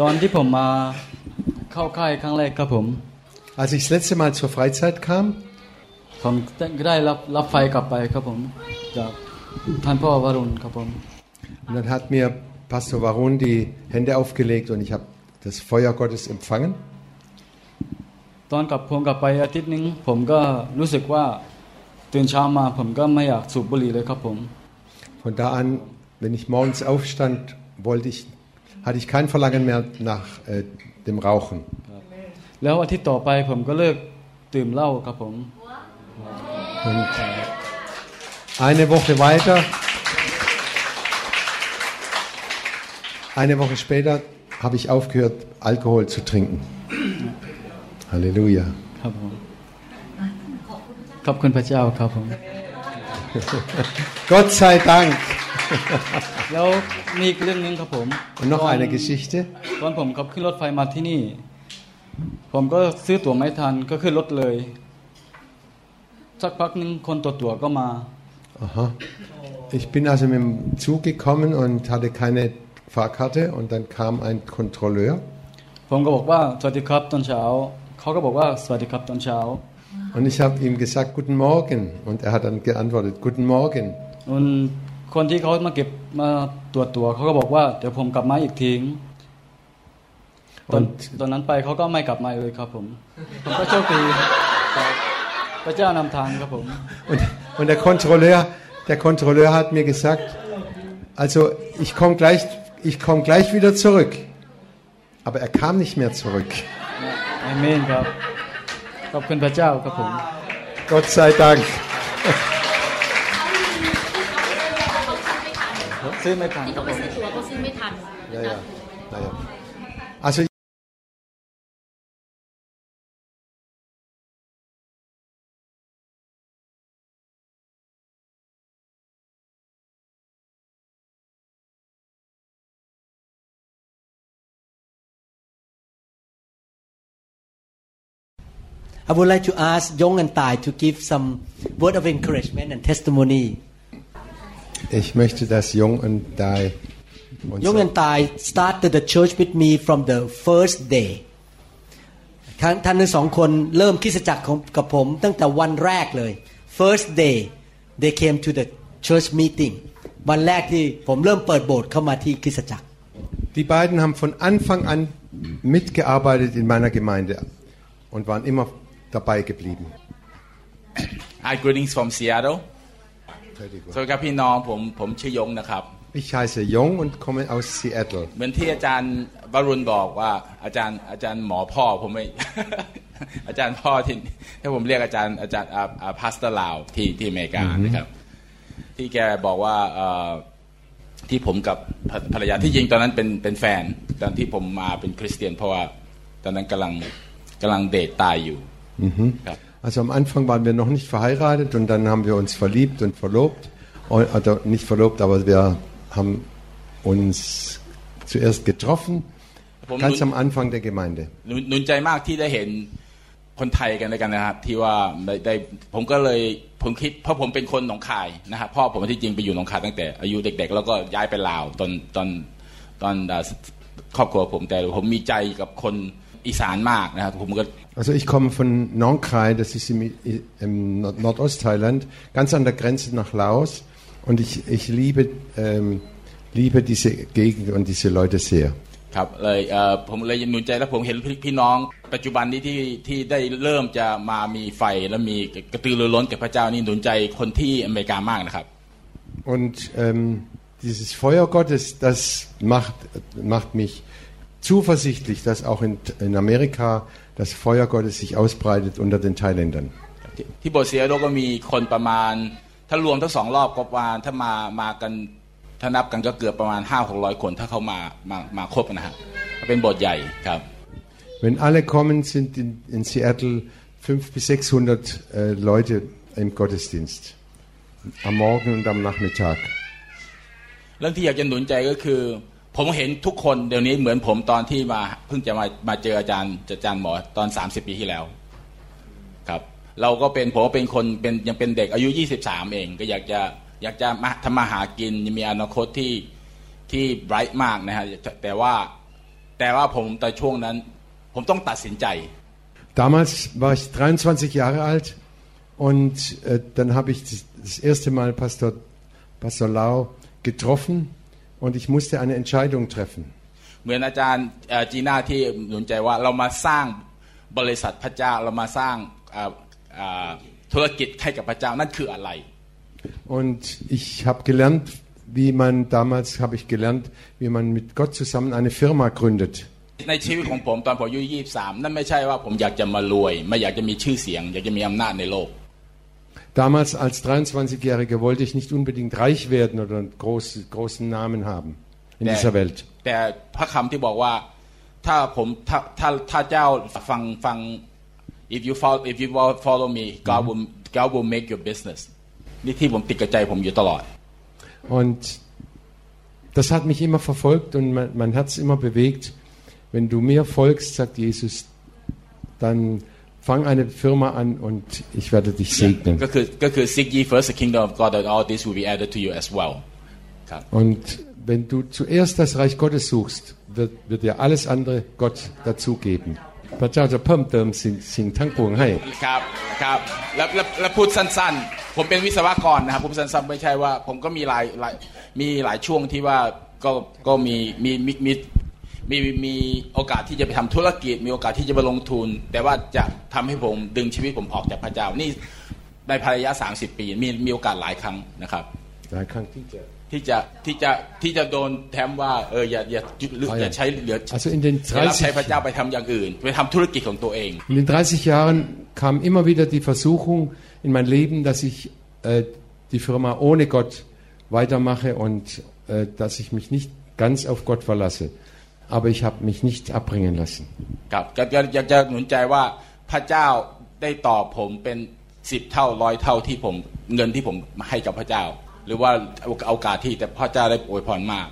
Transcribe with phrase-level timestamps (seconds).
[0.00, 0.68] ตอนที่ผมมา
[1.72, 2.86] เข้าค่ายครั้งแรกครับผม
[3.62, 5.24] Als ich das letzte Mal zur Freizeit kam,
[6.22, 6.34] ผม
[6.86, 8.38] ได้รับรับไฟกลับไปครับผม
[8.96, 9.12] จาก
[9.84, 10.88] ท่านพ่อวรุณครับผม
[11.66, 12.26] und dann hat mir
[12.72, 13.58] Pastor Varun die
[13.94, 15.04] Hände aufgelegt und ich habe
[15.44, 16.72] das Feuer Gottes empfangen.
[18.52, 20.40] ตอนกลับผมกลับไปอาทิตย์หนึงผมก็
[20.80, 21.24] รู้สึกว่า
[22.12, 24.36] ตื่นเช้ามา ผมก็ไม่อยากสูบบุหรี่เลยครับผม
[25.22, 25.68] Von da an,
[26.22, 27.40] wenn ich morgens aufstand,
[27.88, 28.18] wollte ich,
[28.86, 30.64] hatte ich kein Verlangen mehr nach äh,
[31.06, 31.58] dem Rauchen.
[32.62, 33.96] แล้วอาทิตย์ต่อไปผมก็เลิก
[34.54, 35.34] ดื่มเหล้าครับผม
[36.88, 37.08] Und
[38.68, 39.56] eine Woche weiter,
[43.42, 44.14] eine Woche später
[44.62, 46.58] habe ich aufgehört, Alkohol zu trinken.
[48.12, 48.64] Halleluja.
[49.00, 49.32] ครับผม
[51.26, 52.26] ขอบคุณพระเจ้าครับผม
[54.30, 55.12] Gott sei Dank.
[56.52, 56.66] แล้ว
[57.18, 58.06] มีอีกเรื่องหนึงครับผม
[58.40, 59.38] Und noch ตอน eine Geschichte.
[59.80, 61.20] ตอนผมขับขึ้นรถไฟมาที่นี่
[62.52, 64.54] ผมก็ซื้อตั๋วไม่ทันก็ขึ้นรถเลย
[66.42, 67.88] สักพักหนึงคนตัวตั๋วก็มา
[68.66, 68.84] Aha.
[69.78, 70.50] Ich bin also mit dem
[70.84, 72.42] Zug gekommen und hatte keine
[72.94, 75.14] Fahrkarte und dann kam ein Kontrolleur
[75.90, 77.42] ผมก็บอกว่าสวัสดีครับตอนเช้า
[78.00, 79.38] เขาก็บอกว่าสวัสดีครับตอนเช้า
[80.16, 83.84] und ich habe ihm gesagt Guten Morgen und er hat dann geantwortet Guten Morgen
[84.34, 84.48] und
[85.14, 85.88] คนที่เขามาเก็บ
[86.20, 86.28] มา
[86.74, 88.72] ตรวจตั๋วเขาก็บอกว่าเดี๋ยวผมกลับมาอีกที
[90.72, 92.86] ตอน und ตอนนั้นไปเขาก็ไม่กลับมาเลยครับผม
[93.44, 94.00] ผมก็โชคดี
[94.76, 94.92] ครับ
[95.64, 96.64] พระเจ้านำทางครับผม
[97.10, 97.20] Und,
[97.58, 98.38] und der Kontrolleur,
[98.90, 100.24] der Kontrolleur hat mir gesagt,
[101.22, 101.40] also
[101.84, 102.40] ich komme gleich,
[102.90, 104.12] ich komme gleich wieder zurück.
[105.26, 106.50] Aber er kam nicht mehr zurück.
[107.46, 108.04] อาเมนครับ
[109.12, 110.10] ขอบคุณพระเจ้าครับผม
[110.90, 111.64] Gott sei Dank.
[116.24, 117.92] ซื้อไม่ทันค ที่ รับ เขา ผ ไป ม ซื้อตั๋วเขาซื้อไม่ทัน
[118.34, 118.58] Ja, ja,
[119.12, 119.30] ja, ja.
[120.26, 120.40] Also
[139.08, 141.46] I would like to ask Yong and Tai to give some
[141.78, 143.60] word of encouragement and testimony.
[145.00, 146.72] ich möchte, dass Jung und Dai
[147.50, 151.10] uns Yong and Tai started the church with me from the first day
[152.60, 156.32] ท่านท่านทั้งสองคนเริ่มคริสตจักรของกับผมตั้งแต่วันแรกเลย
[156.80, 157.36] first day
[158.02, 158.64] they came to the
[159.06, 159.74] church meeting
[160.30, 162.84] วันแรกที่ผมเริ่มเปิดโบสถ์เข้ามาที่คริสตจักร
[163.58, 165.00] Die beiden haben von Anfang an
[165.76, 167.34] mitgearbeitet in meiner Gemeinde
[168.14, 168.66] und waren immer
[169.16, 169.84] dabei geblieben.
[171.46, 172.56] Hi greetings from Seattle
[173.57, 173.79] สวัสดี
[174.11, 175.83] ครับพี่น้องผมผมชื่อยงนะครับ
[176.19, 178.25] Ich heiße Jung und komme aus Seattle.
[178.35, 179.13] เหมือนที่อาจารย์
[179.53, 180.31] วรุณบอกว่า
[180.63, 182.25] อาจารย์อาจารย์หมอพ่อผมไม่
[183.47, 184.15] อาจารย์พ่อที่
[184.61, 185.69] ถ้าผมเรียกอาจารย์อาจารย์
[186.19, 188.07] พาสเตอร์ลาวที่ที่อเมริกานะครับ
[188.97, 190.29] ที่แกบอกว่าเอ่อ
[191.29, 191.77] ที่ผมกับ
[192.09, 193.83] ภรภรรยาที่จริงตอนนั้นเป็นเป็นแฟน
[194.21, 195.81] ตอนที่ผมมาเป็นคริสเตียนเพราะว่า
[196.43, 196.93] ตอนนั้นกำลัง
[197.61, 198.59] กำลังเดทตายอยู่
[199.47, 203.16] ครับ Also am Anfang waren wir noch nicht verheiratet und dann haben wir uns verliebt und
[203.16, 203.68] verlobt.
[204.08, 205.76] Also nicht verlobt, aber wir
[206.16, 206.32] haben
[207.02, 207.80] uns
[208.26, 209.14] zuerst getroffen,
[209.88, 211.22] ผม ganz am Anfang der Gemeinde.
[211.48, 212.68] หนุนหนุนใจมากที่ได้เห็น
[213.60, 214.94] คนไทยกันด้วยกันนะครับ ที่ว่า
[215.26, 215.54] ได้ได้
[215.94, 216.40] ผมก็เลย
[216.82, 222.28] ผมคิด เพราะผมเป็นคนหนองคายนะครับพ่อผมที่จริงไปอยู่หนองคายตั้งแต่อายุเด็ก ๆ แล้วก็ย้ายไปลาวตอนตอน
[223.02, 223.42] ตอนอ่า
[224.16, 225.94] ครอบครัวผมแต่ผมมีใจกับคน
[226.46, 227.62] อีสานมากนะครับผมก็
[228.00, 228.68] Also ich komme von
[229.04, 229.98] Nong Krai, das ist im,
[230.64, 230.72] im
[231.04, 232.00] Nord- Nordostthailand,
[232.38, 233.70] ganz an der Grenze nach Laos.
[234.28, 235.22] Und ich, ich liebe,
[235.56, 236.02] ähm,
[236.52, 238.68] liebe diese Gegend und diese Leute sehr.
[239.16, 241.76] ครับเลยเอ่อผมเลยหนุนใจแล้วผมเห็นพี่พี่น้อง
[242.14, 242.78] ปัจจุบันนี้ที่
[243.08, 245.36] ที่ได้เริ่มจะมามีไฟและมี
[245.72, 248.66] กระตือรือร้นกับพระเจ้านี่หนุนใจคนที่อเมริกามากนะครับ
[249.54, 249.74] Und
[250.04, 250.22] ähm,
[250.86, 252.18] dieses Feuer Gottes, das
[252.74, 252.94] macht,
[253.54, 253.92] macht mich
[254.60, 257.06] zuversichtlich, dass auch in, in Amerika
[257.36, 259.86] das Feuer Gottes sich ausbreitet unter den Thailändern.
[260.36, 262.34] ที่ที่โบสถ์เซียโดก็มีคนประมาณ
[262.88, 265.12] ถ้ารวมทั้งสองรอบก็ประมาณถ้ามามากัน
[265.80, 267.98] ถ้านับกันก็เกือบประมาณห้าหกร้อยคนถ้าเขามา
[268.30, 269.14] มามาครบนะฮะ
[269.68, 270.14] เป็นโบสถ์ใหญ่
[270.46, 270.60] ครับ
[271.42, 273.54] Wenn alle kommen, sind in, in Seattle
[274.00, 276.02] 500 bis 600 äh, Leute
[276.34, 277.34] im Gottesdienst.
[278.24, 279.58] Am Morgen und am Nachmittag.
[281.00, 282.20] เรื่องที่อยากจะหนุนใจก็คือ
[282.75, 288.23] ผมเห็นทุกคนเดี๋ยวนี้เหมือนผมตอนที่มาเพิ่งจะมามาเจออาจารย์อาจารย์หมอตอน 30 ปีที่แล้ว
[289.49, 289.61] ครับ
[290.01, 292.09] เราก็เป็นผมเป็นคนเป็นยังเป็นเด็กอายุ
[292.41, 293.39] 23 เอง ก็อยากจะ
[293.83, 296.13] อยากจะมาทำมาหากินมีอนาคตที่
[296.91, 298.05] ที่ไบรท์มากนะฮะ
[298.43, 298.73] แต่ว่า
[299.59, 300.75] แต่ว่าผมแต่ช่วงนั้น
[301.33, 302.07] ผมต้องตัดสินใจ
[303.01, 305.07] Damals war ich 23 Jahre alt
[305.77, 307.19] und äh, dann habe ich
[307.63, 308.73] das erste Mal Pastor,
[309.39, 309.93] Pastor Lau
[310.43, 310.97] getroffen
[311.64, 313.22] und ich musste eine Entscheidung treffen.
[313.84, 316.86] เหมือนอาจารย์เอ่อจีน่าที่หนุนใจว่าเรามาสร้าง
[317.58, 318.96] บริษัทพระเจ้าเรามาสร้าง
[319.32, 319.52] เอ่อ
[319.94, 320.30] เอ่อ
[320.72, 322.30] ธุรกิจให้กับพระเจ้านั่นคืออะไร
[323.38, 323.60] Und
[323.96, 324.84] ich habe gelernt,
[325.38, 327.04] wie man damals habe ich gelernt,
[327.40, 329.54] wie man mit Gott zusammen eine Firma gründet.
[330.08, 335.48] ในชีวิตของผมตอนผมอายุยี่สามนั่นไม่ใช่ว่าผมอยากจะมารวย ไม่อยากจะมีชื่อเสียง อยากจะมีอำนาจในโลก
[336.54, 341.76] Damals als 23-Jähriger wollte ich nicht unbedingt reich werden oder einen großen, großen Namen haben
[342.18, 342.76] in Der- dieser Welt.
[343.06, 343.16] แต่
[343.56, 344.32] พระคำที่บอกว่า
[345.06, 346.66] ถ้าผมถ้าถ้าถ้าเจ้า
[347.08, 347.58] ฟังฟัง
[348.56, 349.28] if you follow if you
[349.66, 350.60] follow me God will
[350.98, 352.00] God will make your business
[352.64, 354.02] นี่ที่ผมติดกับใจผมอยู่ตลอด
[354.98, 355.20] Und
[356.56, 359.24] das hat mich immer verfolgt und mein, mein Herz immer bewegt.
[359.94, 361.54] Wenn du mir folgst, sagt Jesus,
[362.62, 362.78] dann
[363.48, 364.84] fang eine Firma an und
[365.20, 366.14] ich werde dich segnen.
[366.24, 369.18] ก็คือก็คือ seek ye first the kingdom of God and all this will be added to
[369.24, 369.74] you as well
[370.50, 371.02] ครับ Und
[371.48, 373.44] wenn du zuerst das Reich Gottes suchst,
[373.76, 376.32] wird, wird dir alles andere Gott dazugeben.
[376.80, 378.88] พระเจ้าจะเพิ่มเติมสิ่งสิ่งทั้งปวงให้
[379.24, 379.40] ครับ
[379.82, 379.98] ครับ
[380.36, 384.94] แล้วแล้วแล้วพูดสั้นๆ ผมเป็นวิศวกรนะครับผมสั้นๆไม่ใช่ว่า ผมก็มีหลายหลาย
[385.40, 386.38] มีหลายช่วงที่ว่า
[386.84, 386.92] ก็
[387.26, 387.92] ก็มีมี
[388.26, 388.32] มี
[389.11, 389.55] มีมีมี
[389.93, 393.03] โอกาสที่จะไปทำธุรกิจ มีโอกาสที่จะไปลงทุน แต่ว่าจะ
[393.33, 395.29] ทำให้ผมดึงชีวิตผมออกจากพระเจ้านี่
[396.07, 398.63] ในภรรยา30ปีมีมีโอกาสหลายครั้งนะครับ
[399.13, 399.81] หลายครั้งที่จะ
[400.11, 400.91] ที่จะที่จะ
[401.21, 403.01] ที่จะโดนแถมว่าเอออย่าอย่า
[403.61, 408.57] อย่าใช้เหลือ Also in den อย่ารับใช้พระ 30, เจ้าไปทำอย่างอื่นไปทำธุรกิจของตัวเอง in den 30 Jahren
[409.01, 410.39] kam immer wieder die Versuchung
[410.83, 411.91] in mein Leben, dass ich
[412.23, 412.43] äh,
[412.91, 413.91] die Firma ohne Gott
[414.49, 418.31] weitermache und äh, dass ich mich nicht ganz auf Gott verlasse.
[418.95, 420.63] Aber ich habe mich nicht abbringen lassen.
[421.13, 422.63] ครับก็ก็อยากจะหนุนใจว่า
[423.11, 423.47] พระเจ้า
[424.01, 424.97] ได้ตอบผมเป็น
[425.51, 426.75] สิบเท่าร้อยเท่าที่ผม
[427.15, 427.55] เงินที่ผม
[427.89, 428.43] ให้กับพระเจ้า
[428.85, 429.11] หรือว่า
[429.69, 431.47] โอกาสที่แต่พระเจ้าได้อวยพรมาก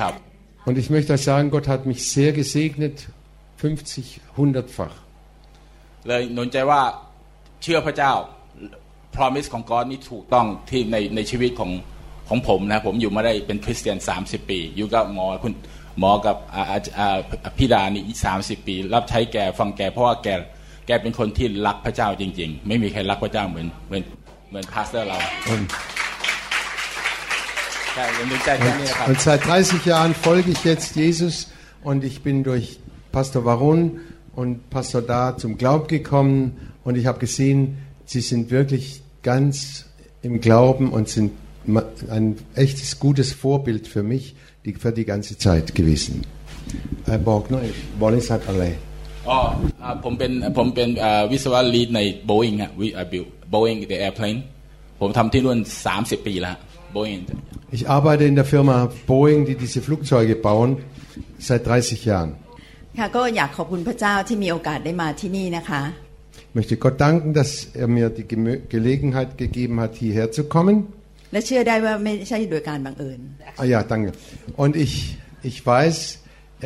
[0.00, 0.14] ครับ
[0.66, 2.96] Und ich möchte euch sagen, Gott hat mich sehr gesegnet,
[3.56, 4.96] 50, 100-fach.
[6.06, 6.80] เลยหนุนใจว่า
[7.62, 8.12] เชื่อพระเจ้า
[9.16, 11.70] promise ของ God นี่ถูกต้องที่ในในชีวิตของ
[12.28, 15.52] ของผมนะผมอยู่มาได้เป็นคริสเตียน 30 ปี อยู่กับหมอคุณ
[15.99, 20.27] หมอกับอาอาอาพี่ดานี่สามสิบปี รับใช้แกฟังแกเพราะว่าแก
[20.87, 24.03] แกเป็นคนที่รักพระเจ้าจริง ๆ ไม่มีใครรักพระเจ้าเหมือนเหมือน
[24.49, 25.17] เหมือนพาสเตอร์เรา
[25.53, 25.63] Und,
[27.93, 31.35] ใช่ผมหนุนใจแค่นี้ครับ und seit 30 Jahren folge ich jetzt Jesus
[31.89, 32.65] und ich bin durch
[33.15, 33.81] Pastor Varun
[34.39, 36.37] und Pastor Da zum Glauben gekommen
[36.85, 37.59] und ich habe gesehen,
[38.05, 38.85] sie sind wirklich
[39.31, 39.85] ganz
[40.27, 41.31] im Glauben und sind
[41.75, 42.25] ma- ein
[42.63, 46.14] echtes gutes Vorbild für mich die, für die ganze Zeit gewesen.
[47.06, 47.66] Äh, บอกหน่อย
[48.04, 48.64] บริษัทอะไร
[49.28, 49.38] อ๋อ
[50.04, 50.88] ผมเป็นผมเป็น
[51.32, 52.70] วิศวะลีดใน Boeing อะ
[53.54, 54.38] Boeing the airplane
[55.00, 55.58] ผมทำที่นู่น
[55.94, 56.56] 30 ปีแล้ว
[57.76, 58.76] Ich arbeite in der Firma
[59.10, 60.70] Boeing die diese Flugzeuge bauen
[61.48, 62.30] seit 30 Jahren
[62.98, 65.82] ค่ะก็อยากขอบคุณพระเจ้าที่มีโอกาสได้มาที่นี่นะคะ
[66.56, 67.50] möchte Gott danken dass
[67.82, 68.26] er mir die
[68.76, 70.76] Gelegenheit gegeben hat hierher zu kommen
[71.31, 73.19] และเชื่อได้ว่าไม่ใช่โดยการบังเอิญ
[73.61, 74.09] Ah ja, danke.
[74.63, 74.93] Und ich,
[75.49, 75.95] ich weiß,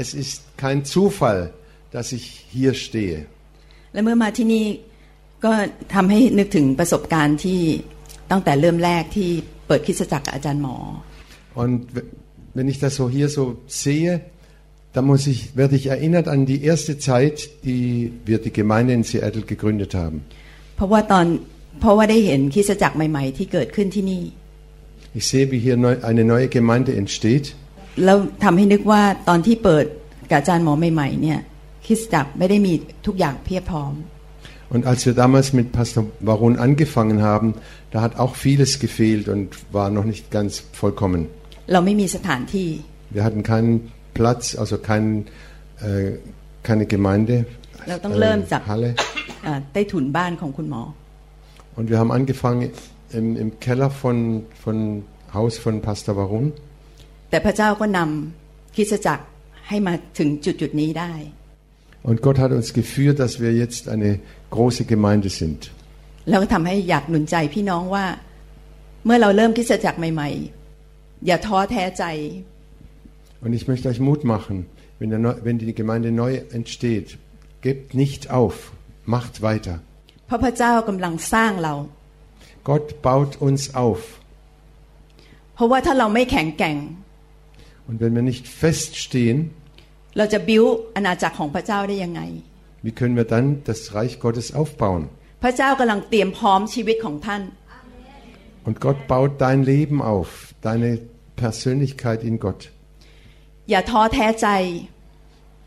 [0.01, 1.39] es ist kein Zufall,
[1.95, 2.25] dass ich
[2.55, 3.17] hier stehe.
[3.93, 4.65] และเมื่อมาที่นี่
[5.45, 5.51] ก็
[5.93, 7.59] ทำให้นึกถึงประสบการณ์ที่
[8.31, 9.29] ตั้งแต่เริ่มแรกที่
[9.67, 10.77] เปิดคริสตจักรกับอาจารย์หมอ
[11.61, 12.07] Und w-
[12.57, 13.43] wenn ich das so hier so
[13.83, 14.13] sehe,
[14.95, 17.35] dann muss ich, werde ich erinnert an die erste Zeit,
[17.67, 17.85] die
[18.29, 20.17] wir die Gemeinde in Seattle gegründet haben.
[20.75, 21.25] เพราะว่าตอน
[21.79, 24.23] เพราะว่าได้เห็นคริสตจักรใหม่ ๆ ที่เกิดขึ้นที่นี่
[25.19, 27.45] Ich sehe, wie hier neu, eine neue Gemeinde entsteht.
[28.05, 29.85] แล้วทำให้นึกว่าตอนที่เปิด
[30.29, 31.39] กับอาจารย์หมอใหม่ๆเนี่ย
[31.85, 32.73] คริสตจักรไม่ได้มี
[33.05, 33.93] ทุกอย่างเพียบพร้อม
[34.73, 37.49] Und als wir damals mit Pastor Baron angefangen haben,
[37.93, 39.45] da hat auch vieles gefehlt und
[39.77, 41.21] war noch nicht ganz vollkommen.
[41.73, 42.69] เราไม่มีสถานที่
[43.15, 43.73] Wir hatten keinen
[44.19, 45.03] Platz, also kein,
[45.87, 46.07] äh,
[46.67, 47.35] keine Gemeinde,
[47.89, 48.89] เราต้องเริ่มจาก Halle.
[49.45, 50.83] อ่าใต้ถุนบ้านของคุณหมอ
[51.77, 52.61] Und wir haben angefangen
[53.19, 54.17] im, im Keller von,
[54.63, 54.77] von
[55.37, 56.45] Haus von Pastor Baron.
[57.29, 59.23] แต่พระเจ้าก็นำคริสตจักร
[59.67, 61.13] ให้มาถึงจุดจุดๆนี้ได้
[62.09, 64.09] Und Gott hat uns geführt, dass wir jetzt eine
[64.55, 65.59] große Gemeinde sind.
[66.29, 68.05] แล้วก็ทำให้อยากหนุนใจพี่น้องว่า
[69.05, 70.29] เมื่อเราเริ่มคริสตจักรใหม่
[70.77, 72.05] ๆ อย่าท้อแท้ใจ
[73.43, 74.55] Und ich möchte euch Mut machen,
[74.99, 77.07] wenn, der Neu- wenn die Gemeinde neu entsteht,
[77.65, 78.55] gebt nicht auf,
[79.15, 79.75] macht weiter.
[80.27, 81.73] เพราะพระเจ้ากำลังสร้างเรา
[82.69, 84.01] Gott baut uns auf.
[85.55, 86.77] เพราะว่าถ้าเราไม่แข็งแกร่ง
[87.87, 89.37] Und wenn wir nicht feststehen,
[90.17, 90.63] เราจะบิ้ว
[90.95, 92.21] อาณาจักรของพระเจ้าได้ยังไง
[92.85, 95.03] Wie können wir dann das Reich Gottes aufbauen?
[95.43, 97.41] พระเจ้ากำลังเตรียมพร้อมชีวิตของท่าน
[98.67, 100.29] Und Gott baut dein Leben auf,
[100.67, 100.89] deine
[101.43, 102.61] Persönlichkeit in Gott.
[103.69, 104.47] อย่าท้อแท้ใจ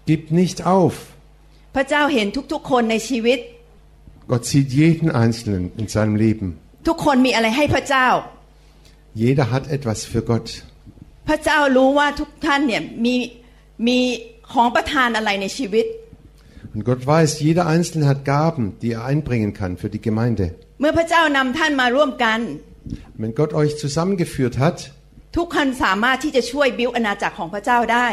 [0.09, 0.94] Gib nicht auf.
[1.75, 3.38] พระเจ้าเห็นทุกๆ คนในชีวิต
[4.30, 6.47] Gott sieht jeden Einzelnen in seinem Leben.
[6.87, 8.06] ทุกคนมีอะไรให้พระเจ้า
[9.23, 10.49] Jeder hat etwas für Gott.
[11.28, 13.14] พระเจ้ารู้ว่าทุกท่านเนี่ยมี
[13.87, 13.99] มี
[14.52, 15.87] ของประทานอะไรในชีวิต
[16.75, 20.44] Und Gott weiß, jeder Einzelne hat Gaben, die er einbringen kann für die Gemeinde.
[20.80, 22.40] เมื่อพระเจ้านำท่านมาร่วมกัน
[23.21, 24.78] Wenn Gott euch zusammengeführt hat,
[25.37, 28.09] ทุกคนสามารถที่จะช่วยบิ้วอาณาจักรของพระเจ้าได้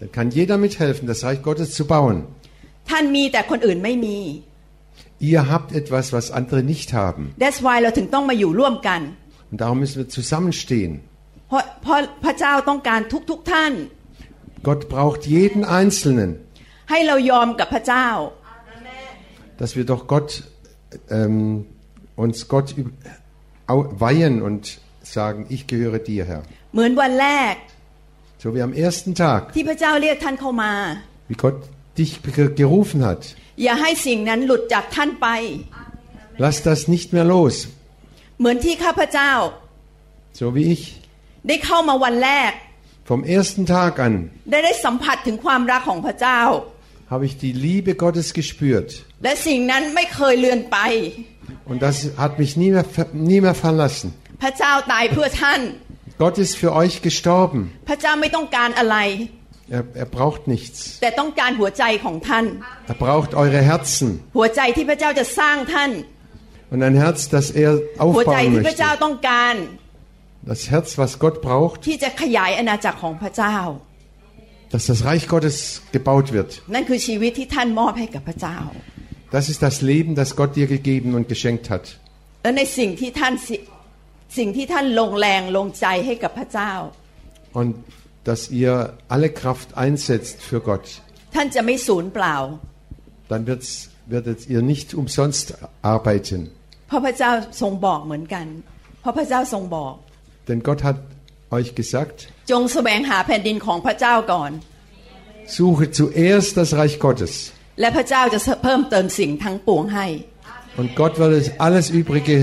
[0.00, 2.16] dann kann jeder mithelfen, das Reich Gottes zu bauen.
[2.90, 4.18] ท่านมีแต่คนอื่นไม่มี
[5.30, 7.22] Ihr habt etwas, was andere nicht haben.
[7.44, 9.00] That's why เราถึงต้องมาอยู่ร่วมกัน
[9.50, 10.92] Und darum müssen wir zusammenstehen.
[11.48, 13.00] เพราะเพราะพระเจ้าต้องการ
[13.30, 13.72] ทุกๆทท่าน
[14.68, 16.30] Gott braucht jeden Einzelnen,
[16.90, 18.08] ให้เรายอมกับพระเจ้า
[19.60, 20.30] dass wir doch Gott,
[21.18, 21.66] ähm,
[22.24, 22.92] uns Gott üb-
[23.72, 24.62] au- weihen und
[25.02, 26.42] sagen, ich gehöre dir, Herr.
[26.74, 27.54] เหมือนวันแรก
[28.42, 30.72] So wie am ersten Tag, ที่พระเจ้าเรียกท่านเข้ามา
[31.30, 31.56] wie Gott
[32.00, 33.22] dich ge- gerufen hat.
[33.63, 35.27] อย่าให้สิ่งนั้นหลุดจากท่านไป
[36.43, 37.55] Lass das nicht mehr los,
[38.39, 39.31] เหมือนที่ข้าพเจ้า
[40.39, 40.83] so wie ich.
[41.47, 42.51] ได้เข้ามาวันแรก
[43.09, 44.13] Vom ersten Tag an
[44.49, 46.39] ได้ได้สัมผัสถึงความรักของพระเจ้า
[47.13, 48.89] habe ich die Liebe Gottes gespürt.
[49.23, 50.77] และสิ่งนั้นไม่เคยเลือนไป
[51.69, 54.07] Und das hat mich nie mehr, ver- nie mehr verlassen.
[54.41, 55.61] พระเจ้าตายเพื่อท่าน
[56.23, 57.59] Gott ist für euch gestorben.
[57.89, 58.97] พระเจ้าไม่ต้องการอะไร
[59.78, 60.78] Er, er braucht nichts.
[61.02, 62.46] แต่ต้องการหัวใจของท่าน
[62.92, 64.08] Er braucht eure Herzen.
[64.36, 65.90] หัวใจที่พระเจ้าจะสร้างท่าน
[66.72, 67.70] Und ein Herz, das er
[68.16, 69.02] หัวใจ aufbauen ที่พระเจ้า möchte.
[69.04, 69.54] ต้องการ
[70.50, 73.56] Das Herz, was Gott braucht, ที่จะขยายอาณาจักรของพระเจ้า
[74.72, 75.56] dass das Reich Gottes
[75.96, 76.50] gebaut wird.
[76.74, 78.58] นั่นคือชีวิตที่ท่านมอบให้กับพระเจ้า
[79.36, 81.84] Das ist das Leben, das Gott dir gegeben und geschenkt hat.
[82.42, 83.56] และในสิ่งที่ท่านสิ
[84.38, 86.72] สิ่งที่ท่านลงแรงลงใจให้กับพระเจ้า
[87.60, 87.70] Und
[88.28, 88.72] dass ihr
[89.14, 90.86] alle Kraft einsetzt für Gott.
[91.34, 92.36] ท่านจะไม่สูญเปล่า
[93.30, 93.70] Dann wird's,
[94.14, 95.46] werdet ihr nicht umsonst
[95.94, 96.40] arbeiten.
[96.88, 97.30] เพราะพระเจ้า
[97.62, 98.46] ทรงบอกเหมือนกัน
[99.00, 99.94] เพราะพระเจ้าทรงบอก
[100.48, 100.98] Denn Gott hat
[101.58, 102.16] euch gesagt,
[102.50, 104.50] จงแสวงหาแผ่นดินของพระเจ้าก่อน
[105.56, 107.32] suche zuerst das Reich Gottes.
[107.80, 110.06] และพระเจ้าจะเพิ่มเติมสิ่งทั้งปวงให้
[110.80, 112.36] Und Gott wird es alles Übrige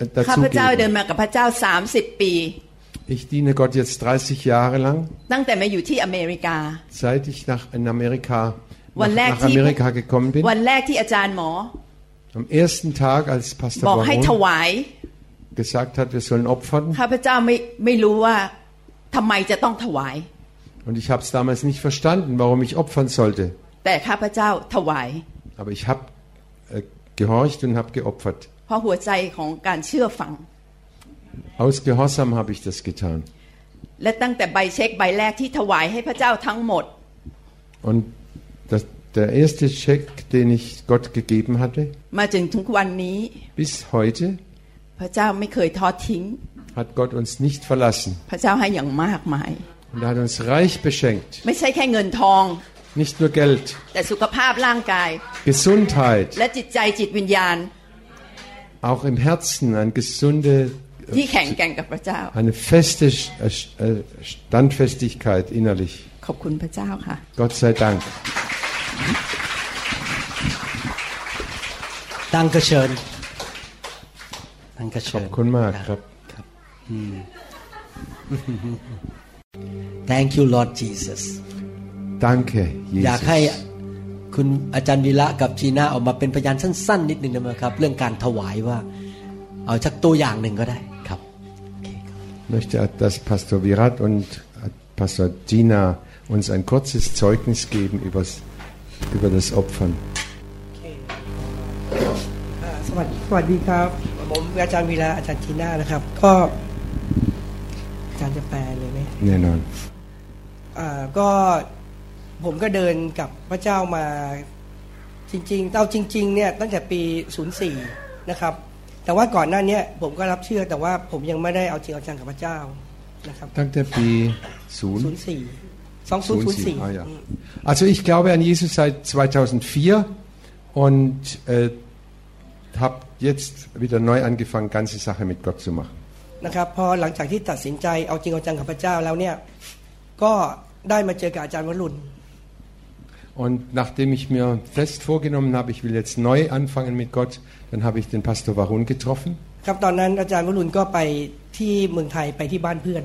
[0.00, 0.96] äh, ข้า dazu พเจ้าเดิน geben.
[0.96, 1.44] มากับพระเจ้า
[1.84, 2.32] 30 ปี
[3.14, 4.98] Ich diene Gott jetzt 30 Jahre lang,
[5.32, 6.56] ตั้งแต่มาอยู่ที่อเมริกา
[7.02, 8.38] seit ich nach, in Amerika,
[9.02, 10.40] วัน nach, แรก nach ที่ Amerika gekommen bin.
[10.50, 11.50] วันแรกที่อาจารย์หมอ
[12.40, 14.70] Am ersten Tag, als Pastor บอกให้ถ Baron วาย
[15.60, 16.84] gesagt hat, wir sollen opfern.
[17.00, 18.36] ข้าพเจ้าไม่ไม่รู้ว่า
[19.16, 20.16] ทำไมจะต้องถวาย
[20.86, 23.44] Und ich habe es damals nicht verstanden, warum ich opfern sollte.
[23.84, 25.08] แต่ข้าพเจ้าถวาย
[25.60, 26.02] Aber ich habe
[26.74, 26.82] äh,
[27.20, 28.40] gehorcht und habe geopfert.
[28.66, 30.32] เพราะหัวใจของการเชื่อฟัง
[31.64, 33.18] Aus Gehorsam habe ich das getan.
[34.02, 36.84] และตั้งแต่ใบเช็คใบแรกที่ถวายให้พระเจ้าทั้งหมด
[37.88, 38.00] Und
[38.72, 38.82] das,
[39.18, 40.02] der erste Scheck,
[40.34, 41.82] den ich Gott gegeben hatte,
[42.18, 43.18] มาจนถึงวันนี้
[43.60, 44.26] bis heute,
[45.00, 46.22] พระเจ้าไม่เคยทอดทิ้ง
[46.78, 48.10] hat Gott uns nicht verlassen.
[48.30, 49.50] พระเจ้าให้อย่างมากมาย
[49.92, 51.30] Und er hat uns reich beschenkt.
[51.46, 52.44] ไม่ใช่แค่เงินทอง
[53.02, 55.10] Nicht nur Geld, แต่สุขภาพร่างกาย
[55.50, 57.56] Gesundheit, และจิตใจจิตวิญญาณ
[58.90, 60.70] auch im Herzen, eine gesunde,
[61.17, 63.49] ที่แข็งแกร่งกับพระเจ้า eine feste äh,
[63.85, 63.97] äh,
[64.33, 65.95] Standfestigkeit innerlich.
[66.25, 67.99] ขอบคุณพระเจ้าค่ะ Gott sei Dank.
[72.35, 72.91] Danke schön.
[74.79, 75.13] Danke schön.
[75.15, 75.99] ขอบคุณมากครับ
[80.09, 81.21] Thank you Lord Jesus
[82.25, 82.63] Danke,
[83.05, 83.69] อยากให้ Jesus.
[84.35, 88.77] คุณอาจารย์วีระกับจีน่าออกมาเป็นพยานสั้นๆ นิดหนึ่งได้ไหมครับ เรื่องการถวายว่า
[89.67, 90.77] เอาชักตัวอย่างหนึ่งก็ได้
[92.48, 94.26] möchte, dass Pastor Virat und
[94.96, 98.40] Pastor Gina uns ein kurzes Zeugnis geben übers,
[99.12, 99.94] über das Opfern.
[102.62, 103.88] อ่าสวัสดีสวัสดีครับ
[104.30, 106.32] ผมอาจารย์วีระอาจารย์จีน่านะครับ ก็
[108.10, 109.46] อาจารย์จะแปลเลยไหม Nein,
[110.78, 111.28] อ่าก็
[112.44, 114.04] ผมก็เดินกับพระเจ้ามา
[115.30, 117.00] จริงๆเอาจริง ๆ เนี่ยตั้งแต่ปี
[117.64, 118.54] 04 นะครับ
[119.08, 122.56] แต่ว่าก่อนหน้าเนี้ยผมก็รับเชื่อแต่ว่าผมยังไม่ได้เอาจริงเอาจังกับพระเจ้า
[123.28, 123.98] นะครับ Dank der B.
[124.78, 125.00] Sohn.
[125.04, 127.04] 04 2004 Ah, ja.
[127.08, 127.22] อืม
[127.70, 130.04] Also ich glaube an Jesus seit 2004
[130.84, 131.20] und
[131.54, 131.70] äh,
[132.84, 132.96] habe
[133.28, 135.94] jetzt wieder neu angefangen, ganze Sache mit Gott zu machen.
[136.46, 139.34] นะครับพอหลังจากที่ตัดสินใจเอาจริงเอาจังกับพระเจ้าแล้วเนี่ย
[140.22, 140.32] ก็
[140.90, 141.96] ได้มาเจอกับอาจารย์วรุณ
[143.44, 144.46] Und nachdem ich mir
[144.78, 147.40] fest vorgenommen habe, ich will jetzt neu anfangen mit Gott,
[147.70, 149.30] dann habe ich den Pastor Varun getroffen.
[149.66, 150.98] ครับตอนนั้นอาจารย์วรุณก็ไป
[151.58, 153.04] ที่เมืองไทยไปที่บ้านเพื่อน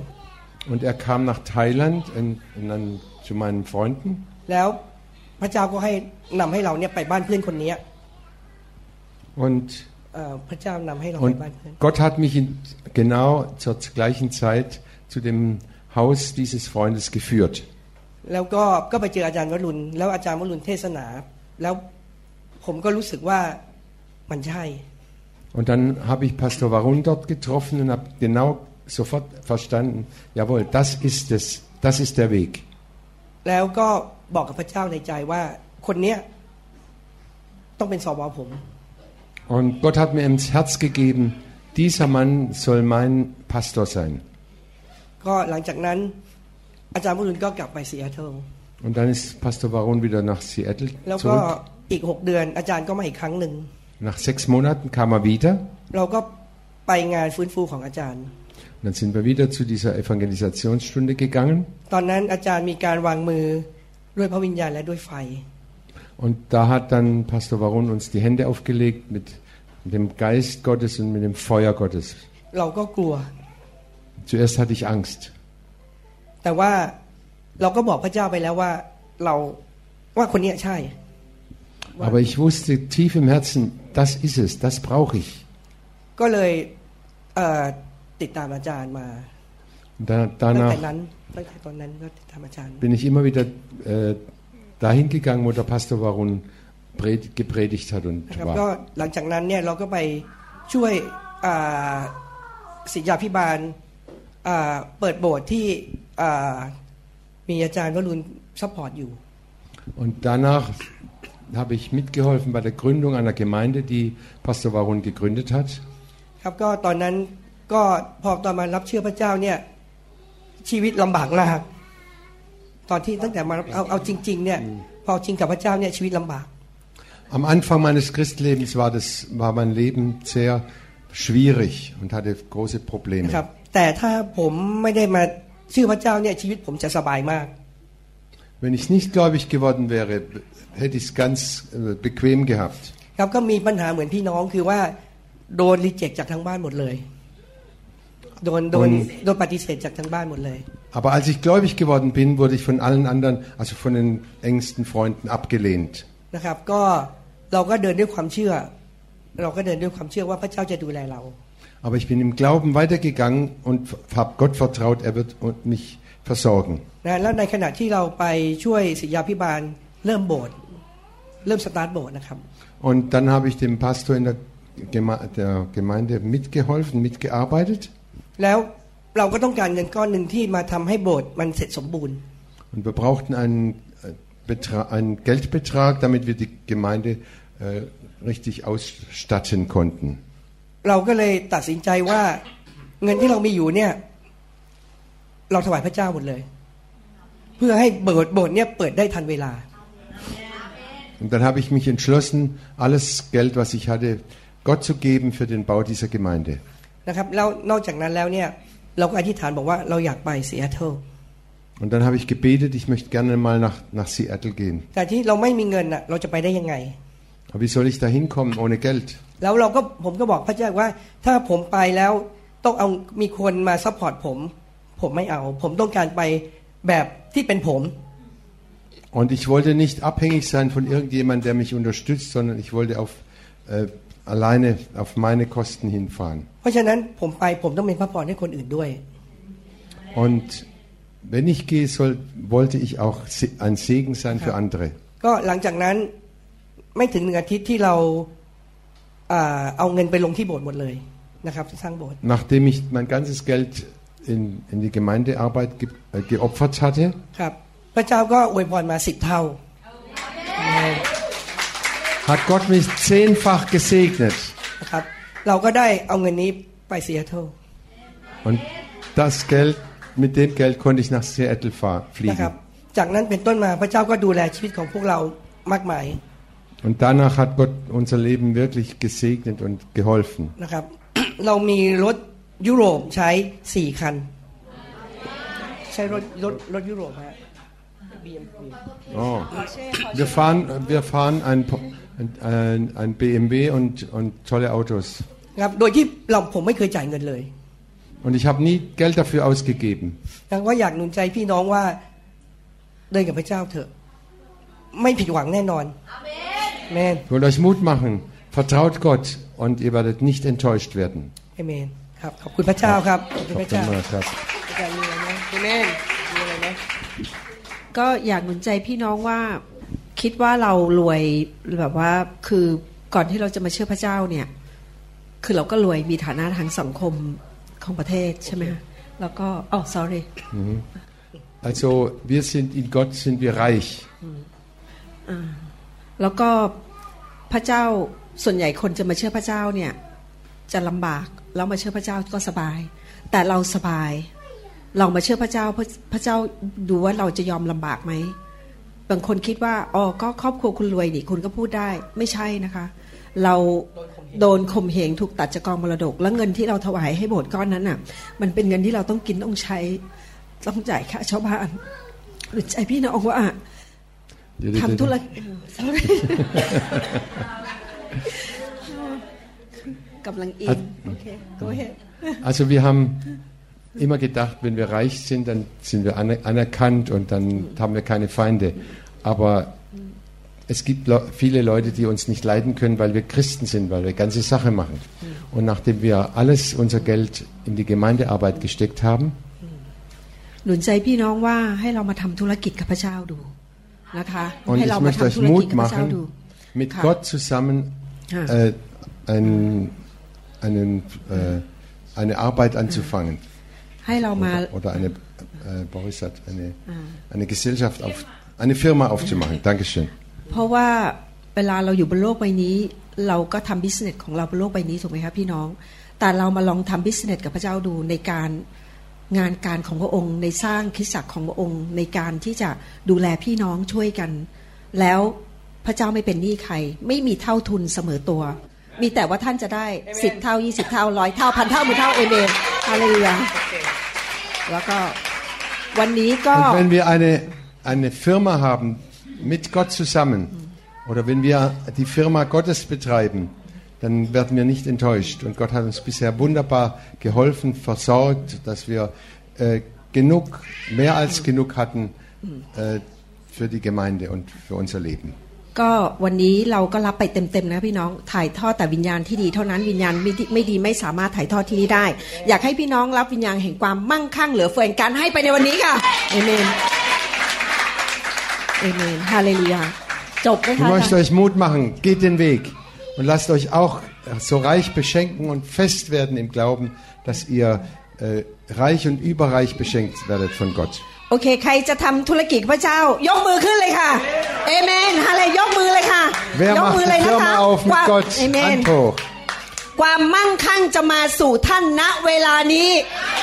[0.71, 2.27] Und er kam nach Thailand in,
[2.59, 2.83] in, an,
[3.27, 4.09] zu meinen Freunden.
[4.51, 4.67] แล้ว
[5.41, 5.93] พระเจ้าก็ให้
[6.39, 7.71] นำให้เราเนี่ยไปบ้านเพื่อนคนนี้
[9.45, 9.67] Und,
[10.13, 12.45] เอ่อพระเจ้านำให้เราไป und บ้านเพื่อน Gott hat mich in,
[12.99, 13.29] genau
[13.63, 14.69] zur gleichen Zeit
[15.13, 15.39] zu dem
[15.97, 17.55] Haus dieses Freundes geführt.
[18.33, 21.05] แล้วก็ก็ไปเจออาจารย์วรุณแล้วอาจารย์วรุณเทศนา
[21.61, 21.73] แล้ว
[22.65, 23.39] ผมก็รู้สึกว่า
[24.31, 24.65] มันใช่
[25.57, 28.47] Und dann habe ich Pastor Varun dort getroffen und habe genau
[28.85, 32.51] sofort verstanden, jawohl, das ist es, das ist der Weg.
[33.47, 33.87] แล้วก็
[34.35, 35.41] บอกกับพระเจ้าในใจว่า
[35.87, 36.17] คนเนี้ย
[37.79, 38.49] ต้องเป็นสวผม
[39.55, 41.23] Und Gott hat mir ins Herz gegeben,
[41.81, 43.13] dieser Mann soll mein
[43.53, 44.11] Pastor sein.
[45.25, 45.97] ก็หลังจากนั้น
[46.95, 48.31] อาจารย์วรุณก็กลับไปซีแอตเทิล
[48.85, 51.45] Und dann ist Pastor Varun wieder nach Seattle แล้วก็ zurück.
[51.91, 53.53] อีกหกเดือนอาจารย์ก็มาอีกครั้งหนึ่ง
[54.07, 55.51] Nach sechs Monaten kam er wieder.
[55.95, 56.19] เราก็
[56.87, 58.23] ไปงานฟื้นฟูของอาจารย์
[58.77, 61.57] Und dann sind wir wieder zu dieser Evangelisationsstunde gegangen.
[61.93, 63.45] ตอนนั้นอาจารย์มีการวางมือ
[64.17, 65.11] ด้วยพระวิญญาณและด้วยไฟ
[66.23, 69.25] Und da hat dann Pastor Varun uns die Hände aufgelegt mit
[69.93, 72.05] dem Geist Gottes und mit dem Feuer Gottes.
[72.57, 73.13] เราก็กลัว
[74.29, 75.19] Zuerst hatte ich Angst.
[76.43, 76.71] แต่ว่า
[77.61, 78.71] เราก็บอกพระเจ้าไปแล้วว่า
[79.25, 79.35] เรา
[80.17, 80.75] ว่าคนเนี้ยใช่
[82.07, 83.61] Aber ich wusste tief im Herzen,
[83.99, 85.29] das ist es, das brauche ich.
[86.19, 86.51] ก็เลย
[87.35, 87.65] เอ่อ
[88.21, 89.07] ติดตามอาจารย์มา
[89.99, 90.97] Und da, ตั้งแต่ danach นั้น
[91.35, 93.43] ตั้งแต่ตอนนั้นก็ติดตามอาจารย์ bin ich immer wieder
[93.93, 94.11] äh,
[94.85, 96.31] dahin gegangen, wo der Pastor Varun
[97.01, 98.71] pred- gepredigt hat und นะครับก็ war.
[98.97, 99.97] หลังจากนั้นเนี่ยเราก็ไป
[100.73, 100.93] ช่วย
[101.45, 101.97] อ่า
[102.93, 103.57] ศิษยาพิบาล
[104.47, 105.65] อ่าเปิดโบสถ์ที่
[106.21, 106.57] อ่า
[107.49, 108.19] มีอาจารย์วรุณ
[108.61, 109.11] ซัพพอร์ตอยู่
[110.01, 110.65] Und danach
[111.55, 115.69] habe ich mitgeholfen bei der Gründung einer Gemeinde, die Pastor Varun gegründet hat.
[116.43, 117.15] ครับก็ตอนนั้น
[117.73, 117.81] ก็
[118.23, 119.57] พอตอนมารับเชื่อพระเจ้าเนี่ย
[120.69, 121.59] ชีวิตลำบากมาก
[122.89, 124.59] ตอนที่ตั้งแต่มารับเอาเอาจริง ๆ เนี่ย
[125.05, 126.45] พอจริงกับพระเจ้าเนี่ยชีวิตลำบาก
[127.37, 129.07] Am Anfang meines Christlebens war, das,
[129.41, 130.53] war mein Leben sehr
[131.11, 133.27] schwierig und hatte große นะ Probleme.
[133.35, 135.23] ครับ แต่ถ้าผมไม่ได้มา
[135.71, 137.45] เชื่อพระเจ้าเนี่ยชีวิตผมจะสบายมาก
[138.63, 140.21] Wenn ich nicht gläubig geworden wäre,
[140.81, 141.39] hätte ich es ganz
[141.73, 142.83] äh, bequem gehabt.
[143.17, 144.79] ครับก็มีปัญหาเหมือนพี่น้องคือว่า
[145.57, 146.95] โดนรีเจ็คจากทางบ้านหมดเลย
[148.45, 150.59] โดนโดน Und โดนปฏิเสธจากทางบ้านหมดเลย
[150.97, 154.09] Aber als ich gläubig geworden bin, wurde ich von allen anderen, also von den
[154.49, 155.93] engsten Freunden abgelehnt.
[156.35, 156.81] นะครับ ก็
[157.53, 158.53] เราก็เดินด้วยความเชื่อ
[159.41, 161.21] เราก็เดินด้วยความเชื่อว่าพระเจ้าจะดูแลเรา
[161.85, 163.81] Aber ich bin im Glauben weitergegangen und
[164.19, 165.29] habe Gott vertraut, er wird
[165.73, 165.83] mich
[166.29, 166.75] versorgen.
[167.05, 168.25] นะแล้วในขณะที่เราไป
[168.65, 169.61] ช่วยศิษยาพิบาล
[170.05, 170.55] เริ่มโบสถ์
[171.47, 172.37] เริ่มสตาร์ทโบสถ์นะครับ
[172.89, 174.37] Und dann habe ich dem Pastor in der,
[174.93, 177.81] Geme der Gemeinde mitgeholfen, mitgearbeitet.
[178.43, 178.57] แล้ว
[179.17, 182.15] เราก็ต้องการเงินก้อนหนึ่งที่มาทำให้โบสถ์มันเสร็จสมบูรณ์
[182.73, 183.61] Und wir brauchten einen,
[184.03, 184.13] äh,
[184.49, 187.11] Betra einen Geldbetrag, damit wir die Gemeinde
[187.59, 187.81] äh,
[188.29, 190.07] richtig ausstatten konnten.
[190.89, 192.21] เราก็เลยตัดสินใจว่า
[193.03, 193.91] เงินที่เรามีอยู่เนี่ย
[195.52, 196.40] เราถวายพระเจ้าหมดเลย
[197.56, 199.52] เพื่อให้โบสถ์โบสถ์เนี่ยเปิดได้ทันเวลา
[201.20, 204.08] Und dann habe ich mich entschlossen, alles Geld, was ich hatte,
[204.68, 206.54] Gott zu geben für den Bau dieser Gemeinde.
[207.08, 208.48] นะครับแล้วนอกจากนั้นแล้วเนี่ย
[208.98, 210.92] เราก็อธิษฐานบอกว่าเราอยากไปซีแอตเทิล
[211.82, 214.76] Und dann habe ich gebetet, ich möchte gerne mal nach, nach Seattle gehen.
[214.94, 216.74] แต่ที่เราไม่มีเงินอะเราจะไปได้ยังไง
[217.50, 219.08] Aber wie soll ich da hinkommen ohne Geld?
[219.42, 220.88] แล้วเราก็ผมก็บอกพระเจ้าว่า
[221.24, 222.12] ถ้าผมไปแล้ว
[222.64, 222.88] ต้องเอา
[223.20, 224.38] มีคนมาซัพพอร์ตผม
[225.01, 226.21] ผมไม่เอา ผมต้องการไป
[226.87, 227.81] แบบที่เป็นผม
[229.19, 233.11] Und ich wollte nicht abhängig sein von irgendjemandem, der mich unterstützt, sondern ich wollte auf,
[233.67, 233.87] äh,
[234.33, 234.69] alleine
[235.03, 236.39] auf meine Kosten hinfahren.
[236.61, 238.89] เพราะฉะนั้นผมไปผมต้องเป็นพระพรให้คนอื่นด้วย
[240.23, 240.45] Und
[241.33, 242.11] wenn ich gehe, soll,
[242.55, 244.85] wollte ich auch se- ein Segen sein für andere.
[245.25, 245.95] ก็หลังจากนั้น
[246.97, 247.95] ไม่ถึงหนึ่งอาทิตย์ที่เรา
[249.31, 250.93] อ่าเอาเงินไปลงที่โบสถ์หมดเลย
[251.47, 253.71] นะครับสร้างโบสถ์ Nachdem ich mein ganzes Geld
[254.33, 257.05] in, in die Gemeindearbeit ge, äh, geopfert hatte,
[257.39, 257.53] ครับ
[257.95, 259.41] พระเจ้าก็อวยพรมาสิบเท่า
[262.29, 264.37] hat Gott mich zehnfach gesegnet.
[264.81, 265.03] นะครับ
[265.47, 266.49] เราก็ได้เอาเงินนี้
[266.89, 267.45] ไปซีแอตเทิล
[268.47, 268.57] Und
[269.21, 269.75] das Geld,
[270.21, 271.97] mit dem Geld konnte ich nach Seattle fahr,
[272.31, 272.95] นะครับ fliegen.
[272.97, 275.19] จากนั้นเป็นต้นมาพระเจ้าก็ดูแลชีวิตของพวกเรา
[275.71, 276.05] มากมาย
[276.85, 280.43] Und danach hat Gott unser Leben wirklich gesegnet und geholfen.
[280.63, 280.83] นะครับ
[281.45, 282.17] เรามีรถ
[282.67, 283.29] ยุโรปใช้
[283.73, 284.15] สี่คัน
[285.93, 287.33] ใช้รถรถรถยุโรปฮะ
[289.15, 289.41] Oh.
[290.13, 291.65] Wir fahren, wir fahren ein,
[292.41, 295.05] ein, ein BMW und, und tolle Autos.
[295.61, 297.41] ครับโดยที่เราผมไม่เคยจ่ายเงินเลย
[298.25, 300.07] Und ich habe nie Geld dafür ausgegeben.
[300.51, 301.83] ดังว่าอยากหนุนใจพี่น้องว่า
[303.11, 303.87] เดินกับพระเจ้าเถอะ
[305.01, 305.85] ไม่ผิดหวังแน่นอน
[306.93, 308.11] เมน Ich will euch Mut machen.
[308.59, 309.25] Vertraut Gott
[309.63, 311.19] und ihr werdet nicht enttäuscht werden.
[311.55, 311.87] เอเมน
[312.24, 314.26] ครับขอบคุณพระเจ้าครับขอบคุณพระ Habt เจ้า ihr mal das?
[314.68, 315.86] อาจารย์มีอะไรไหมเอเมน
[316.34, 316.66] มีอะไรไหม
[317.98, 319.40] ก็อยากหนุนใจพี่น้องว่า
[320.20, 321.22] คิดว่าเรารวย
[321.80, 322.12] แบบว่า
[322.48, 322.66] คือ
[323.14, 324.46] ก่อนที่เราจะมาเชื่อพระเจ้าเนี่ย
[325.44, 327.14] คือเราก็รวยมีฐานะทางสังคม
[327.84, 328.80] ของประเทศใช่ไหมคะ
[329.20, 330.20] แล้วก็อ๋อ sorry
[331.68, 331.90] Also
[332.30, 333.90] wir sind in Gott sind wir reich.
[336.20, 336.50] แล้วก็
[337.52, 337.84] พระเจ้า
[338.44, 339.92] ส่วนใหญ่คนจะมาเชื่อพระเจ้าเนี่ย
[340.72, 342.78] จะลำบาก แล้วมาเชื่อพระเจ้าก็สบาย
[343.30, 344.12] แต่เราสบาย
[345.00, 346.36] ลองมาเชื่อพระเจ้าพระพระเจ้า
[346.88, 348.12] ดูว่าเราจะยอมลำบากไหม
[349.10, 351.88] บางคนคิดว่าอ๋อก็ครอบครัวคุณรวยนี่คุณก็พูดได้
[352.18, 352.84] ไม่ใช่นะคะ
[353.44, 353.54] เรา
[354.40, 357.98] โดนข่มเหงถูกตัดจากกองมรดก แล้วเงินที่เราถวายให้โบสถ์ก้อนนั้นน่ะ
[358.40, 359.78] มันเป็นเงินที่เราต้องกินต้องใช้
[360.66, 361.68] ต้องจ่ายค่าชาวบ้าน
[362.52, 363.36] หรือใจพี่น้องว่า
[364.80, 365.42] ทำธุรกิจ
[370.23, 371.25] sorry กำลังอิ นโอเค
[371.61, 371.93] go ahead
[372.49, 373.01] Also wir haben
[374.05, 377.45] immer gedacht, wenn wir reich sind, dann sind wir aner- anerkannt und dann
[377.81, 378.67] haben wir keine Feinde.
[379.31, 379.51] Aber
[380.73, 384.03] es gibt le- viele Leute, die uns nicht leiden können, weil wir Christen sind, weil
[384.07, 384.97] wir ganze Sache machen.
[385.55, 387.33] Und nachdem wir alles unser Geld
[387.69, 389.27] in die Gemeindearbeit gesteckt haben,
[390.65, 393.39] หนุนใจพี่น้องว่าให้เรามาทำธุรกิจกับพระเจ้าดู
[394.19, 397.01] นะคะ und ให้ ich เรามา möchte euch ทำธุรกิจ Mut กับพระเจ้าดู machen, mit Ja.
[397.05, 397.77] Gott zusammen
[398.35, 398.43] Ja.
[398.57, 398.71] äh,
[399.35, 399.47] ein,
[400.66, 400.90] einen,
[401.36, 401.58] äh,
[402.20, 403.36] eine Arbeit anzufangen.
[404.06, 406.66] ให้เรามา Oder, oder eine, äh, Boris hat eine,
[407.34, 408.16] eine Gesellschaft auf,
[408.64, 409.56] eine Firma aufzumachen.
[409.68, 410.06] Dankeschön.
[410.50, 410.88] เพราะว่า
[411.54, 412.76] เวลาเราอยู่บนโลกใบนี้
[413.28, 415.68] เราก็ทำบิสเนสของเราบนโลกใบนี้ถูกไหมครับพี่น้อง
[416.18, 418.50] แต่เรามาลองทำบิสเนสกับพระเจ้าดูในการ
[419.38, 422.70] งานการของพระองค์ ในสร้างคริสตจักรของพระองค์ ในการที่จะ
[423.10, 424.30] ดูแลพี่น้องช่วยกัน
[425.00, 425.20] แล้ว
[425.86, 426.74] พระเจ้าไม่เป็นหนี้ใคร
[427.06, 428.42] ไม่มีเท่าทุนเสมอตัว
[429.01, 429.87] มีแต่ว่าท่านจะได้
[430.23, 432.49] สิบเท่ายี่สิบเท่าร้อยเท่าพันเท่าหมื่นเท่าเอเมน
[432.89, 433.33] ฮาเลลูยา
[434.71, 434.97] แล้วก็
[435.99, 437.31] วันนี้ก็ Und wenn wir eine,
[437.93, 438.89] eine Firma haben
[439.51, 440.41] mit Gott zusammen
[441.09, 441.59] oder wenn wir
[441.97, 443.49] die Firma Gottes betreiben,
[444.01, 445.43] dann werden wir nicht enttäuscht.
[445.43, 449.11] Und Gott hat uns bisher wunderbar geholfen, versorgt, dass wir
[449.57, 449.81] äh,
[450.13, 450.61] genug,
[450.95, 452.13] mehr als genug hatten
[452.77, 452.99] äh,
[453.51, 455.33] für die Gemeinde und für unser Leben.
[455.79, 455.91] ก็
[456.23, 462.05] วันนี้เราก็รับไปเต็มๆนะพี่น้องถ่ายทอดแต่วิญญาณที่ดีเท่านั้นวิญญาณไม่ดีไม่ดีไม่สามารถถ่ายทอดที่นี่ได้
[462.47, 465.95] อยากให้พี่น้องรับวิญญาณแห่งความมั่งคั่งเหลือเฟือการให้ไปในวันนี้ค่ะ
[466.31, 466.65] เอเมน
[468.81, 469.81] เอเมนฮาเลลูยา
[470.45, 472.61] จบไหม Ich คะอา möchte จารย์ euch Mut machen, geht den Weg
[473.17, 473.93] und lasst euch auch
[474.49, 476.85] so reich beschenken und fest werden im Glauben,
[477.27, 477.69] dass ihr
[478.19, 478.43] äh,
[478.83, 480.93] reich und überreich beschenkt werdet von Gott.
[481.34, 484.10] โอเค ใครจะทำธุรกิจกับพระเจ้า ยกมือขึ้นเลยค่ะ
[484.68, 486.22] เอเมนฮาเลยยกมือเลยค่ะ
[486.60, 488.28] Wer ยก macht มือเลย die นะคะ Firma auf ค mit วาม Gott?
[488.38, 489.14] เอเมน Hand hoch.
[490.00, 492.88] ความมั่งคั่งจะมาสู่ท่านณเวลานี้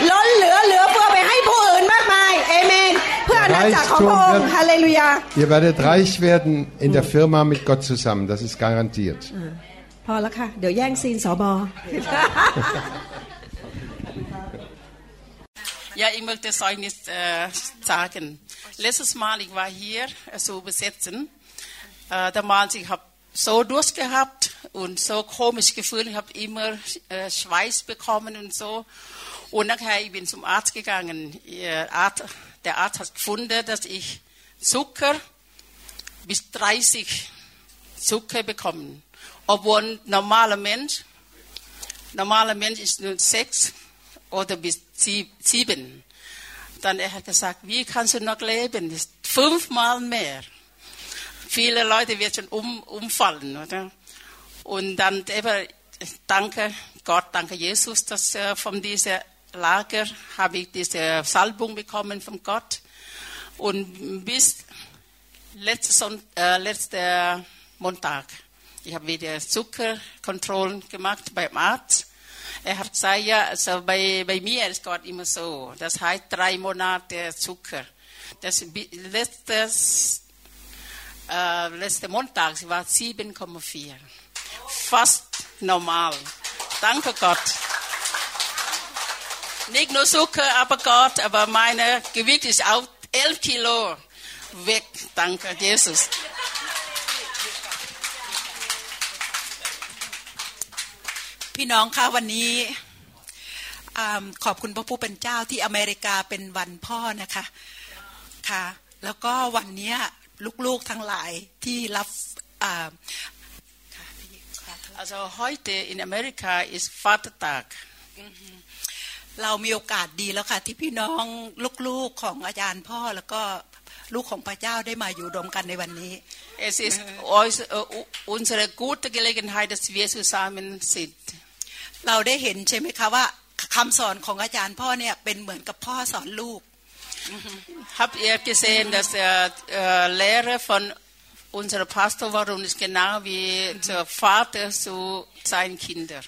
[0.10, 2.94] ล้นเหลือเหลือเพื่อไปให้ผู้อื่นมากมายเอเมน
[3.26, 5.08] เพื่ออาณาจักรของพระองค์ฮาเลลูยา
[5.42, 6.54] Ihr werdet reich werden
[6.86, 9.22] in der Firma mit Gott zusammen, das ist garantiert.
[10.06, 11.52] พอแล้วค่ะ เดี๋ยวแย่งซีนสอบอ
[16.02, 17.48] Ja, ich möchte Zeugnis äh,
[17.86, 18.40] sagen.
[18.78, 21.30] Letztes Mal, ich war hier äh, zu übersetzen.
[22.10, 26.08] Äh, damals, ich habe so Durst gehabt und so komisch gefühlt.
[26.08, 26.76] Ich habe immer
[27.10, 28.84] äh, Schweiß bekommen und so.
[29.52, 31.40] Und nachher, ich bin zum Arzt gegangen.
[31.92, 32.24] Arzt,
[32.66, 34.22] der Arzt hat gefunden, dass ich
[34.60, 35.22] Zucker
[36.26, 37.30] bis 30
[37.96, 39.04] Zucker bekommen.
[39.46, 41.04] Obwohl ein normaler Mensch,
[42.14, 43.74] normaler Mensch ist nur 6
[44.32, 46.04] oder bis sie- sieben.
[46.82, 49.00] Dann er hat gesagt, wie kannst du noch leben?
[49.22, 50.41] Fünfmal mehr.
[51.48, 53.91] Viele Leute werden schon um, umfallen, oder?
[54.63, 55.67] Und dann eben,
[56.26, 59.22] danke Gott, danke Jesus, dass äh, von dieser
[59.54, 60.06] Lager
[60.38, 62.82] habe ich diese Salbung bekommen von Gott.
[63.58, 64.58] Und bis
[65.56, 67.46] letzte, Son äh, letzte
[67.80, 68.26] Montag,
[68.84, 72.08] ich habe wieder Zuckerkontrollen gemacht beim Arzt.
[72.63, 75.74] Er hat gesagt, ja, also bei, bei mir ist Gott immer so.
[75.80, 77.86] Das heißt drei Monate Zucker.
[78.39, 80.21] Das letztes,
[81.30, 83.95] äh, letzte Montag war 7,4.
[84.67, 85.26] Fast
[85.60, 86.15] normal.
[86.80, 87.39] Danke Gott.
[89.69, 93.97] Nicht nur Zucker, aber Gott, aber meine Gewicht ist auch 11 Kilo.
[94.65, 94.84] weg.
[95.15, 96.10] Danke, Jesus.
[101.63, 102.52] พี่น้องคะวันนี้
[103.97, 107.43] อ่าขอบคุณพระผู้เป็นเจ้าที่อเมริกาเป็นวันพ่อนะคะ
[108.50, 108.63] ค่ะ
[109.04, 109.97] แล้วก็วันเนี้ย
[110.65, 111.32] ลูกๆทั้งหลาย
[111.63, 112.08] ที่รับ
[112.63, 112.89] อ่า
[113.95, 114.28] ค่ะพี่
[114.65, 117.65] ขอโทษ Also heute in Amerika ist Vatertag.
[119.41, 121.26] เรามีโอกาสดีแล้วค่ะ ที่พี่น้อง
[121.88, 123.41] ลูกๆของอาจารย์พ่อแล้วก็
[124.13, 126.13] ลูกของพระเจ้าได้มาอยู่รวมกันในวันนี้
[126.69, 127.00] Es ist
[127.39, 127.86] uns- äh,
[128.36, 131.15] unsere gute Gelegenheit, dass wir zusammen sind.
[132.08, 133.26] เราได้เห็นใช่ไหมคะว่า
[133.76, 136.62] คำสอนของอาจารย์พ่อเนี่ยเป็นเหมือนกับพ่อสอนลูก
[138.00, 140.92] Habt ihr gesehen, dass der äh, Lehre von
[141.52, 146.24] unserem Pastor war und ist genau wie der Vater zu seinen Kindern.